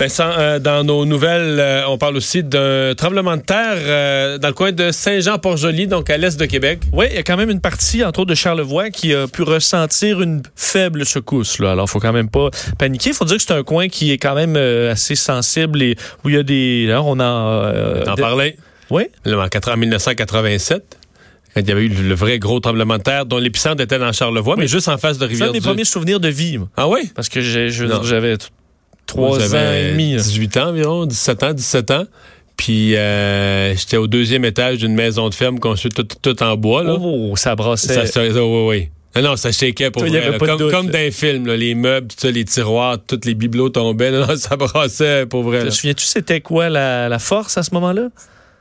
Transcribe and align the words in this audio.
Vincent, 0.00 0.30
euh, 0.38 0.58
dans 0.58 0.82
nos 0.82 1.04
nouvelles, 1.04 1.60
euh, 1.60 1.82
on 1.86 1.98
parle 1.98 2.16
aussi 2.16 2.42
d'un 2.42 2.94
tremblement 2.96 3.36
de 3.36 3.42
terre 3.42 3.76
euh, 3.76 4.38
dans 4.38 4.48
le 4.48 4.54
coin 4.54 4.72
de 4.72 4.92
Saint-Jean-Port-Joli, 4.92 5.88
donc 5.88 6.08
à 6.08 6.16
l'est 6.16 6.40
de 6.40 6.46
Québec. 6.46 6.80
Oui, 6.94 7.04
il 7.10 7.16
y 7.16 7.18
a 7.18 7.22
quand 7.22 7.36
même 7.36 7.50
une 7.50 7.60
partie, 7.60 8.02
entre 8.02 8.20
autres 8.20 8.30
de 8.30 8.34
Charlevoix, 8.34 8.88
qui 8.88 9.14
a 9.14 9.28
pu 9.28 9.42
ressentir 9.42 10.22
une 10.22 10.40
faible 10.56 11.04
secousse. 11.04 11.58
Là. 11.58 11.72
Alors, 11.72 11.90
faut 11.90 12.00
quand 12.00 12.14
même 12.14 12.30
pas 12.30 12.48
paniquer. 12.78 13.10
Il 13.10 13.14
faut 13.14 13.26
dire 13.26 13.36
que 13.36 13.42
c'est 13.42 13.52
un 13.52 13.62
coin 13.62 13.88
qui 13.88 14.10
est 14.10 14.16
quand 14.16 14.34
même 14.34 14.56
assez 14.56 15.16
sensible 15.16 15.82
et 15.82 15.96
où 16.24 16.30
il 16.30 16.36
y 16.36 16.38
a 16.38 16.44
des... 16.44 16.86
Là, 16.86 17.02
on 17.02 17.20
en... 17.20 18.02
T'en 18.02 18.14
parlais? 18.14 18.56
Oui. 18.88 19.02
En 19.26 19.76
1987 19.76 20.96
quand 21.52 21.60
il 21.60 21.68
y 21.68 21.72
avait 21.72 21.82
eu 21.82 21.88
le 21.88 22.14
vrai 22.14 22.38
gros 22.38 22.60
tremblement 22.60 22.96
de 22.96 23.02
terre, 23.02 23.26
dont 23.26 23.38
l'épicentre 23.38 23.82
était 23.82 23.98
dans 23.98 24.12
Charlevoix, 24.12 24.54
mais 24.56 24.68
juste 24.68 24.86
en 24.88 24.98
face 24.98 25.18
de 25.18 25.26
Rivière. 25.26 25.48
C'est 25.48 25.50
un 25.50 25.52
des 25.52 25.60
premiers 25.60 25.84
souvenirs 25.84 26.20
de 26.20 26.28
vie. 26.28 26.58
Ah 26.76 26.88
oui? 26.88 27.10
Parce 27.14 27.28
que 27.28 27.40
j'avais 27.40 28.38
3 29.10 29.54
ans 29.54 29.72
et 29.72 29.90
demi. 29.90 30.16
18 30.16 30.56
ans 30.56 30.68
environ, 30.68 31.06
17 31.06 31.42
ans, 31.42 31.52
17 31.52 31.90
ans. 31.90 32.04
Puis 32.56 32.94
euh, 32.94 33.74
j'étais 33.74 33.96
au 33.96 34.06
deuxième 34.06 34.44
étage 34.44 34.78
d'une 34.78 34.94
maison 34.94 35.28
de 35.28 35.34
ferme 35.34 35.58
construite 35.58 35.94
tout, 35.94 36.04
tout, 36.04 36.42
en 36.42 36.56
bois. 36.56 36.82
Là. 36.82 36.96
Oh, 37.00 37.34
ça 37.34 37.56
brassait. 37.56 38.06
Ça, 38.06 38.22
oui, 38.22 38.66
oui. 38.68 38.88
Non, 39.16 39.30
non, 39.30 39.36
ça 39.36 39.50
shakeait 39.50 39.90
pour 39.90 40.04
vrai, 40.04 40.38
comme, 40.38 40.70
comme 40.70 40.86
dans 40.86 40.98
les 40.98 41.10
films, 41.10 41.48
les 41.48 41.74
meubles, 41.74 42.06
tout 42.08 42.16
ça, 42.18 42.30
les 42.30 42.44
tiroirs, 42.44 42.98
tous 43.04 43.20
les 43.24 43.34
bibelots 43.34 43.70
tombaient. 43.70 44.12
Non, 44.12 44.26
ça 44.36 44.56
brassait 44.56 45.26
pour 45.26 45.42
vrai. 45.42 45.64
Te 45.64 45.70
souviens-tu 45.70 46.04
c'était 46.04 46.40
quoi 46.40 46.68
la, 46.68 47.08
la 47.08 47.18
force 47.18 47.58
à 47.58 47.62
ce 47.62 47.74
moment-là? 47.74 48.08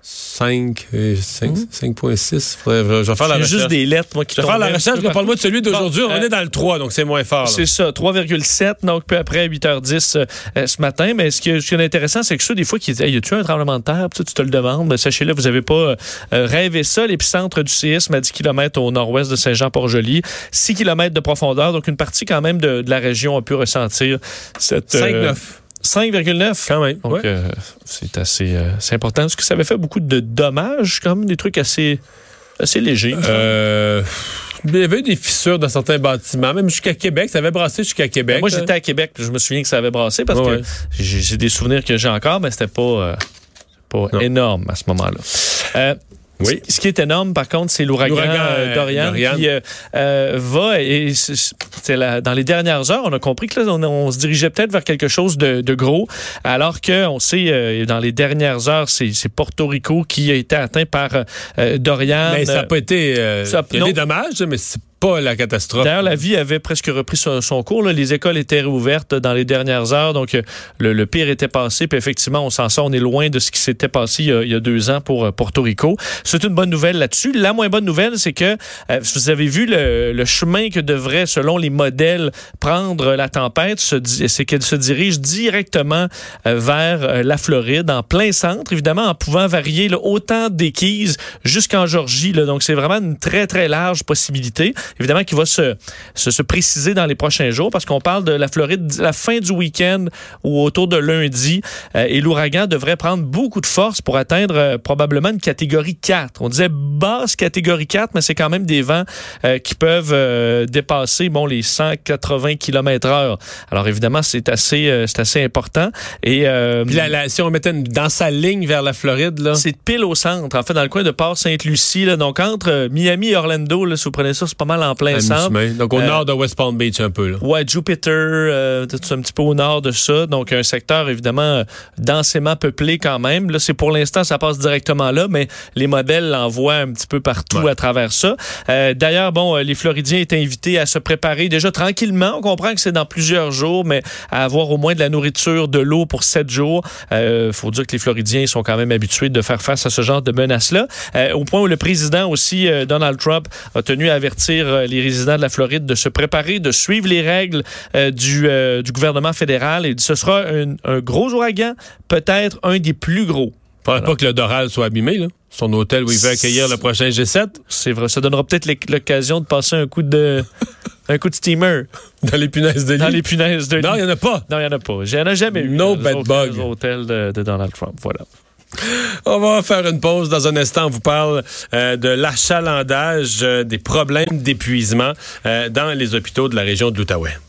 5, 0.01 0.87
5.6. 0.93 2.57
Euh, 2.67 3.03
je 3.03 3.11
vais 3.11 3.15
faire 3.17 3.27
la 3.27 3.35
recherche. 3.35 3.49
juste 3.49 3.67
des 3.67 3.85
lettres, 3.85 4.09
moi, 4.15 4.23
qui 4.23 4.35
Je 4.35 4.41
vais 4.41 4.47
faire 4.47 4.57
la 4.57 4.69
recherche, 4.69 4.99
mais 5.03 5.11
parle-moi 5.11 5.35
de 5.35 5.39
celui 5.39 5.61
d'aujourd'hui. 5.61 6.03
on 6.03 6.11
euh, 6.11 6.21
est 6.21 6.29
dans 6.29 6.41
le 6.41 6.47
3, 6.47 6.79
donc 6.79 6.93
c'est 6.93 7.03
moins 7.03 7.23
fort. 7.25 7.49
C'est 7.49 7.65
ça, 7.65 7.89
3,7, 7.89 8.75
donc 8.83 9.03
peu 9.03 9.17
après 9.17 9.49
8h10 9.49 10.25
euh, 10.55 10.67
ce 10.67 10.81
matin. 10.81 11.13
Mais 11.15 11.31
ce 11.31 11.41
qui, 11.41 11.49
est, 11.49 11.73
intéressant, 11.73 12.23
c'est 12.23 12.37
que 12.37 12.43
ça, 12.43 12.53
des 12.53 12.63
fois, 12.63 12.79
qui 12.79 12.93
disent, 12.93 13.05
y 13.05 13.17
a-tu 13.17 13.33
un 13.33 13.43
tremblement 13.43 13.77
de 13.79 13.83
terre? 13.83 14.07
tu 14.15 14.23
te 14.23 14.41
le 14.41 14.49
demandes. 14.49 14.87
Mais 14.87 14.97
sachez-le, 14.97 15.33
vous 15.33 15.43
n'avez 15.43 15.61
pas 15.61 15.95
rêvé 16.31 16.83
ça. 16.83 17.05
L'épicentre 17.05 17.61
du 17.61 17.71
séisme 17.71 18.13
à 18.13 18.21
10 18.21 18.31
km 18.31 18.81
au 18.81 18.91
nord-ouest 18.91 19.29
de 19.29 19.35
Saint-Jean-Port-Joli. 19.35 20.21
6 20.51 20.75
km 20.75 21.13
de 21.13 21.19
profondeur. 21.19 21.73
Donc, 21.73 21.87
une 21.87 21.97
partie 21.97 22.23
quand 22.25 22.41
même 22.41 22.59
de, 22.59 22.83
la 22.87 22.99
région 22.99 23.35
a 23.35 23.41
pu 23.41 23.53
ressentir 23.53 24.19
cette. 24.57 24.93
5,9. 24.93 25.35
5,9. 25.83 26.67
Quand 26.67 26.83
même. 26.83 26.97
Donc, 26.99 27.25
euh, 27.25 27.47
c'est 27.85 28.17
assez 28.17 28.55
euh, 28.55 28.71
c'est 28.79 28.95
important. 28.95 29.25
Est-ce 29.25 29.37
que 29.37 29.43
ça 29.43 29.53
avait 29.53 29.63
fait 29.63 29.77
beaucoup 29.77 29.99
de 29.99 30.19
dommages, 30.19 30.99
comme 30.99 31.25
des 31.25 31.37
trucs 31.37 31.57
assez, 31.57 31.99
assez 32.59 32.81
légers? 32.81 33.15
Euh, 33.27 34.03
il 34.65 34.75
y 34.75 34.83
avait 34.83 35.01
des 35.01 35.15
fissures 35.15 35.57
dans 35.57 35.69
certains 35.69 35.99
bâtiments, 35.99 36.53
même 36.53 36.69
jusqu'à 36.69 36.93
Québec. 36.93 37.29
Ça 37.29 37.37
avait 37.37 37.51
brassé 37.51 37.83
jusqu'à 37.83 38.09
Québec. 38.09 38.37
Ben, 38.37 38.39
moi, 38.41 38.49
j'étais 38.49 38.73
à 38.73 38.79
Québec, 38.81 39.13
je 39.17 39.31
me 39.31 39.39
souviens 39.39 39.61
que 39.61 39.69
ça 39.69 39.77
avait 39.77 39.91
brassé 39.91 40.25
parce 40.25 40.41
que 40.41 40.61
j'ai 40.99 41.37
des 41.37 41.49
souvenirs 41.49 41.83
que 41.83 41.95
j'ai 41.95 42.09
encore, 42.09 42.41
mais 42.41 42.51
c'était 42.51 42.67
pas, 42.67 43.17
pas 43.87 44.07
énorme 44.19 44.65
à 44.69 44.75
ce 44.75 44.83
moment-là. 44.87 45.95
Oui. 46.41 46.61
Ce 46.69 46.79
qui 46.79 46.87
est 46.87 46.99
énorme, 46.99 47.33
par 47.33 47.49
contre, 47.49 47.71
c'est 47.71 47.83
l'ouragan 47.83 48.15
euh, 48.17 48.73
Dorian, 48.73 49.13
qui 49.13 49.47
euh, 49.47 49.59
euh, 49.95 50.35
va 50.37 50.81
et 50.81 51.11
c'est 51.13 51.97
dans 52.21 52.33
les 52.33 52.43
dernières 52.45 52.91
heures, 52.91 53.03
on 53.03 53.11
a 53.11 53.19
compris 53.19 53.47
que 53.47 53.59
là, 53.59 53.65
on, 53.73 54.11
se 54.11 54.19
dirigeait 54.19 54.49
peut-être 54.49 54.71
vers 54.71 54.83
quelque 54.83 55.07
chose 55.07 55.37
de, 55.37 55.61
de 55.61 55.73
gros, 55.75 56.07
alors 56.43 56.79
que 56.79 57.07
on 57.07 57.19
sait 57.19 57.85
dans 57.85 57.99
les 57.99 58.11
dernières 58.11 58.69
heures, 58.69 58.89
c'est 58.89 59.29
Porto 59.29 59.67
Rico 59.67 60.03
qui 60.03 60.31
a 60.31 60.35
été 60.35 60.55
atteint 60.55 60.85
par 60.85 61.09
Dorian. 61.77 62.31
Mais 62.33 62.45
ça 62.45 62.55
n'a 62.55 62.63
pas 62.63 62.77
été. 62.77 63.15
ça, 63.45 63.65
il 63.71 63.79
y 63.79 63.81
a 63.81 63.85
des 63.85 63.93
dommages, 63.93 64.41
mais 64.47 64.57
c'est 64.57 64.79
pas 64.99 65.21
la 65.21 65.35
catastrophe. 65.35 65.83
D'ailleurs, 65.85 66.01
la 66.01 66.15
vie 66.15 66.35
avait 66.35 66.59
presque 66.59 66.87
repris 66.87 67.17
son, 67.17 67.63
cours. 67.63 67.83
Les 67.83 68.13
écoles 68.13 68.37
étaient 68.37 68.61
réouvertes 68.61 69.15
dans 69.15 69.33
les 69.33 69.45
dernières 69.45 69.93
heures, 69.93 70.13
donc 70.13 70.35
euh, 70.35 70.41
le, 70.79 71.05
pire 71.05 71.29
était 71.29 71.47
passé. 71.47 71.87
Puis 71.87 71.97
effectivement, 71.97 72.45
on 72.45 72.49
s'en 72.49 72.69
sort. 72.69 72.85
On 72.85 72.91
est 72.91 72.99
loin 72.99 73.29
de 73.29 73.39
ce 73.39 73.51
qui 73.51 73.59
s'était 73.59 73.87
passé 73.87 74.23
il 74.23 74.47
y, 74.47 74.55
a, 74.55 74.59
deux 74.59 74.89
ans 74.89 75.01
pour 75.01 75.25
euh, 75.25 75.31
Porto 75.31 75.61
Rico. 75.61 75.97
C'est 76.23 76.43
une 76.43 76.53
bonne 76.53 76.69
nouvelle 76.69 76.97
là-dessus. 76.97 77.31
La 77.33 77.53
moins 77.53 77.69
bonne 77.69 77.85
nouvelle, 77.85 78.19
c'est 78.19 78.33
que 78.33 78.57
euh, 78.89 78.99
vous 79.15 79.29
avez 79.29 79.47
vu 79.47 79.65
le, 79.67 80.25
chemin 80.25 80.69
que 80.69 80.79
devrait, 80.79 81.25
selon 81.25 81.57
les 81.57 81.69
modèles, 81.69 82.31
prendre 82.59 83.15
la 83.15 83.29
tempête, 83.29 83.79
c'est 83.79 84.45
qu'elle 84.45 84.61
se 84.61 84.75
dirige 84.75 85.19
directement 85.19 86.07
vers 86.45 87.23
la 87.23 87.37
Floride, 87.37 87.89
en 87.89 88.03
plein 88.03 88.31
centre, 88.31 88.73
évidemment, 88.73 89.05
en 89.05 89.15
pouvant 89.15 89.47
varier 89.47 89.89
autant 90.01 90.49
des 90.49 90.71
Keys 90.71 91.13
jusqu'en 91.43 91.87
Georgie. 91.87 92.31
Donc, 92.31 92.63
c'est 92.63 92.73
vraiment 92.73 92.97
une 92.97 93.17
très, 93.17 93.47
très 93.47 93.67
large 93.67 94.03
possibilité 94.03 94.73
évidemment, 94.99 95.23
qui 95.23 95.35
va 95.35 95.45
se, 95.45 95.75
se, 96.15 96.41
préciser 96.41 96.93
dans 96.93 97.05
les 97.05 97.15
prochains 97.15 97.51
jours 97.51 97.69
parce 97.69 97.85
qu'on 97.85 98.01
parle 98.01 98.23
de 98.23 98.31
la 98.31 98.47
Floride 98.47 98.91
la 98.99 99.13
fin 99.13 99.39
du 99.39 99.51
week-end 99.51 100.05
ou 100.43 100.61
autour 100.61 100.87
de 100.87 100.97
lundi. 100.97 101.61
Euh, 101.95 102.05
et 102.07 102.21
l'ouragan 102.21 102.67
devrait 102.67 102.95
prendre 102.95 103.23
beaucoup 103.23 103.61
de 103.61 103.65
force 103.65 104.01
pour 104.01 104.17
atteindre 104.17 104.55
euh, 104.55 104.77
probablement 104.77 105.29
une 105.29 105.39
catégorie 105.39 105.95
4. 105.95 106.41
On 106.41 106.49
disait 106.49 106.69
basse 106.69 107.35
catégorie 107.35 107.87
4, 107.87 108.11
mais 108.15 108.21
c'est 108.21 108.35
quand 108.35 108.49
même 108.49 108.65
des 108.65 108.81
vents 108.81 109.03
euh, 109.45 109.59
qui 109.59 109.75
peuvent 109.75 110.15
dépasser 110.67 111.29
bon, 111.29 111.45
les 111.45 111.61
180 111.61 112.55
km 112.55 113.07
heure. 113.07 113.39
Alors 113.71 113.87
évidemment, 113.87 114.21
c'est 114.21 114.49
assez, 114.49 115.05
c'est 115.07 115.19
assez 115.19 115.43
important. 115.43 115.89
Et 116.23 116.45
Puis 116.85 116.99
si 117.27 117.41
on 117.41 117.49
mettait 117.49 117.73
dans 117.73 118.09
sa 118.09 118.31
ligne 118.31 118.65
vers 118.65 118.81
la 118.81 118.93
Floride, 118.93 119.39
là. 119.39 119.55
C'est 119.55 119.75
pile 119.77 120.03
au 120.03 120.15
centre, 120.15 120.57
en 120.57 120.63
fait, 120.63 120.73
dans 120.73 120.83
le 120.83 120.89
coin 120.89 121.03
de 121.03 121.11
Port-Sainte-Lucie. 121.11 122.05
Donc 122.17 122.39
entre 122.39 122.87
Miami 122.91 123.29
et 123.29 123.35
Orlando, 123.35 123.85
là, 123.85 123.97
si 123.97 124.05
vous 124.05 124.11
prenez 124.11 124.33
ça, 124.33 124.47
c'est 124.47 124.57
pas 124.57 124.65
mal 124.65 124.78
en 124.81 124.95
plein 124.95 125.19
centre. 125.19 125.51
Donc 125.77 125.93
au 125.93 125.99
euh, 125.99 126.05
nord 126.05 126.25
de 126.25 126.33
West 126.33 126.55
Palm 126.55 126.77
Beach 126.77 126.99
un 126.99 127.09
peu. 127.09 127.29
Là. 127.31 127.37
Ouais, 127.41 127.63
Jupiter, 127.67 128.13
euh, 128.13 128.85
un 129.11 129.21
petit 129.21 129.33
peu 129.33 129.43
au 129.43 129.53
nord 129.53 129.81
de 129.81 129.91
ça? 129.91 130.25
Donc 130.25 130.51
un 130.51 130.63
secteur 130.63 131.09
évidemment 131.09 131.41
euh, 131.41 131.63
densément 131.97 132.55
peuplé 132.55 132.97
quand 132.97 133.19
même. 133.19 133.49
Là, 133.49 133.59
c'est 133.59 133.73
pour 133.73 133.91
l'instant 133.91 134.23
ça 134.23 134.37
passe 134.37 134.59
directement 134.59 135.11
là, 135.11 135.27
mais 135.29 135.47
les 135.75 135.87
modèles 135.87 136.29
l'envoient 136.29 136.75
un 136.75 136.91
petit 136.91 137.07
peu 137.07 137.19
partout 137.19 137.67
à 137.67 137.75
travers 137.75 138.11
ça. 138.11 138.35
Euh, 138.69 138.93
D'ailleurs, 138.93 139.31
bon, 139.31 139.55
les 139.57 139.75
Floridiens 139.75 140.19
étaient 140.19 140.41
invités 140.41 140.77
à 140.79 140.85
se 140.85 140.99
préparer 140.99 141.49
déjà 141.49 141.71
tranquillement. 141.71 142.33
On 142.37 142.41
comprend 142.41 142.73
que 142.73 142.81
c'est 142.81 142.91
dans 142.91 143.05
plusieurs 143.05 143.51
jours, 143.51 143.85
mais 143.85 144.01
à 144.31 144.43
avoir 144.43 144.69
au 144.71 144.77
moins 144.77 144.93
de 144.93 144.99
la 144.99 145.09
nourriture, 145.09 145.67
de 145.67 145.79
l'eau 145.79 146.05
pour 146.05 146.23
sept 146.23 146.49
jours. 146.49 146.83
Il 147.11 147.51
faut 147.53 147.71
dire 147.71 147.85
que 147.85 147.93
les 147.93 147.99
Floridiens 147.99 148.45
sont 148.47 148.63
quand 148.63 148.77
même 148.77 148.91
habitués 148.91 149.29
de 149.29 149.41
faire 149.41 149.61
face 149.61 149.85
à 149.85 149.89
ce 149.89 150.01
genre 150.01 150.21
de 150.21 150.31
menaces-là. 150.31 150.87
au 151.33 151.45
point 151.45 151.61
où 151.61 151.67
le 151.67 151.77
président 151.77 152.29
aussi, 152.29 152.67
Donald 152.87 153.17
Trump, 153.19 153.47
a 153.75 153.81
tenu 153.81 154.09
à 154.09 154.15
avertir 154.15 154.65
euh, 154.69 154.85
les 154.85 155.01
résidents 155.01 155.37
de 155.37 155.41
la 155.41 155.49
Floride 155.49 155.85
de 155.85 155.95
se 155.95 156.09
préparer, 156.09 156.59
de 156.59 156.71
suivre 156.71 157.07
les 157.07 157.21
règles 157.21 157.63
euh, 157.95 158.11
du, 158.11 158.47
euh, 158.47 158.81
du 158.81 158.91
gouvernement 158.91 159.33
fédéral. 159.33 159.85
Et 159.85 159.95
ce 159.97 160.15
sera 160.15 160.43
un, 160.43 160.99
gros 160.99 161.31
ouragan, 161.33 161.73
peut-être 162.07 162.59
un 162.63 162.79
des 162.79 162.93
plus 162.93 163.25
gros. 163.25 163.53
Faudrait 163.83 164.03
pas 164.03 164.15
que 164.15 164.25
le 164.25 164.33
Doral 164.33 164.69
soit 164.69 164.85
abîmé, 164.85 165.17
là. 165.17 165.27
Son 165.49 165.71
hôtel 165.73 166.03
où 166.03 166.11
il 166.11 166.19
va 166.19 166.29
accueillir 166.29 166.67
le 166.67 166.77
prochain 166.77 167.09
G7. 167.09 167.47
C'est 167.67 167.91
vrai. 167.91 168.07
Ça 168.07 168.21
donnera 168.21 168.43
peut-être 168.43 168.67
l'occasion 168.89 169.39
de 169.39 169.45
passer 169.45 169.75
un 169.75 169.87
coup 169.87 170.03
de. 170.03 170.43
un 171.07 171.17
coup 171.17 171.29
de 171.29 171.35
steamer. 171.35 171.85
Dans 172.23 172.37
les 172.37 172.49
punaises 172.49 172.85
de 172.85 172.93
lit. 172.93 172.99
Dans 172.99 173.07
les 173.07 173.23
punaises 173.23 173.67
de 173.67 173.77
lit. 173.77 173.83
Non, 173.83 173.95
il 173.95 174.03
n'y 174.03 174.07
en 174.07 174.09
a 174.09 174.15
pas. 174.15 174.45
Non, 174.51 174.57
il 174.57 174.67
n'y 174.67 174.67
en 174.67 174.77
a 174.77 174.79
pas. 174.79 175.05
J'en 175.05 175.25
ai 175.25 175.35
jamais 175.35 175.61
eu. 175.61 175.69
No 175.69 175.95
bad 175.95 176.23
bug. 176.23 176.59
Hôtel 176.59 177.07
de, 177.07 177.31
de 177.31 177.41
Donald 177.41 177.73
Trump. 177.73 177.97
Voilà. 178.03 178.19
On 179.25 179.39
va 179.39 179.61
faire 179.61 179.87
une 179.87 179.99
pause. 179.99 180.29
Dans 180.29 180.47
un 180.47 180.55
instant, 180.55 180.87
on 180.87 180.89
vous 180.89 180.99
parle 180.99 181.43
euh, 181.73 181.95
de 181.95 182.09
l'achalandage, 182.09 183.39
euh, 183.41 183.63
des 183.63 183.77
problèmes 183.79 184.25
d'épuisement 184.31 185.13
euh, 185.45 185.69
dans 185.69 185.97
les 185.97 186.15
hôpitaux 186.15 186.49
de 186.49 186.55
la 186.55 186.61
région 186.61 186.91
de. 186.91 187.48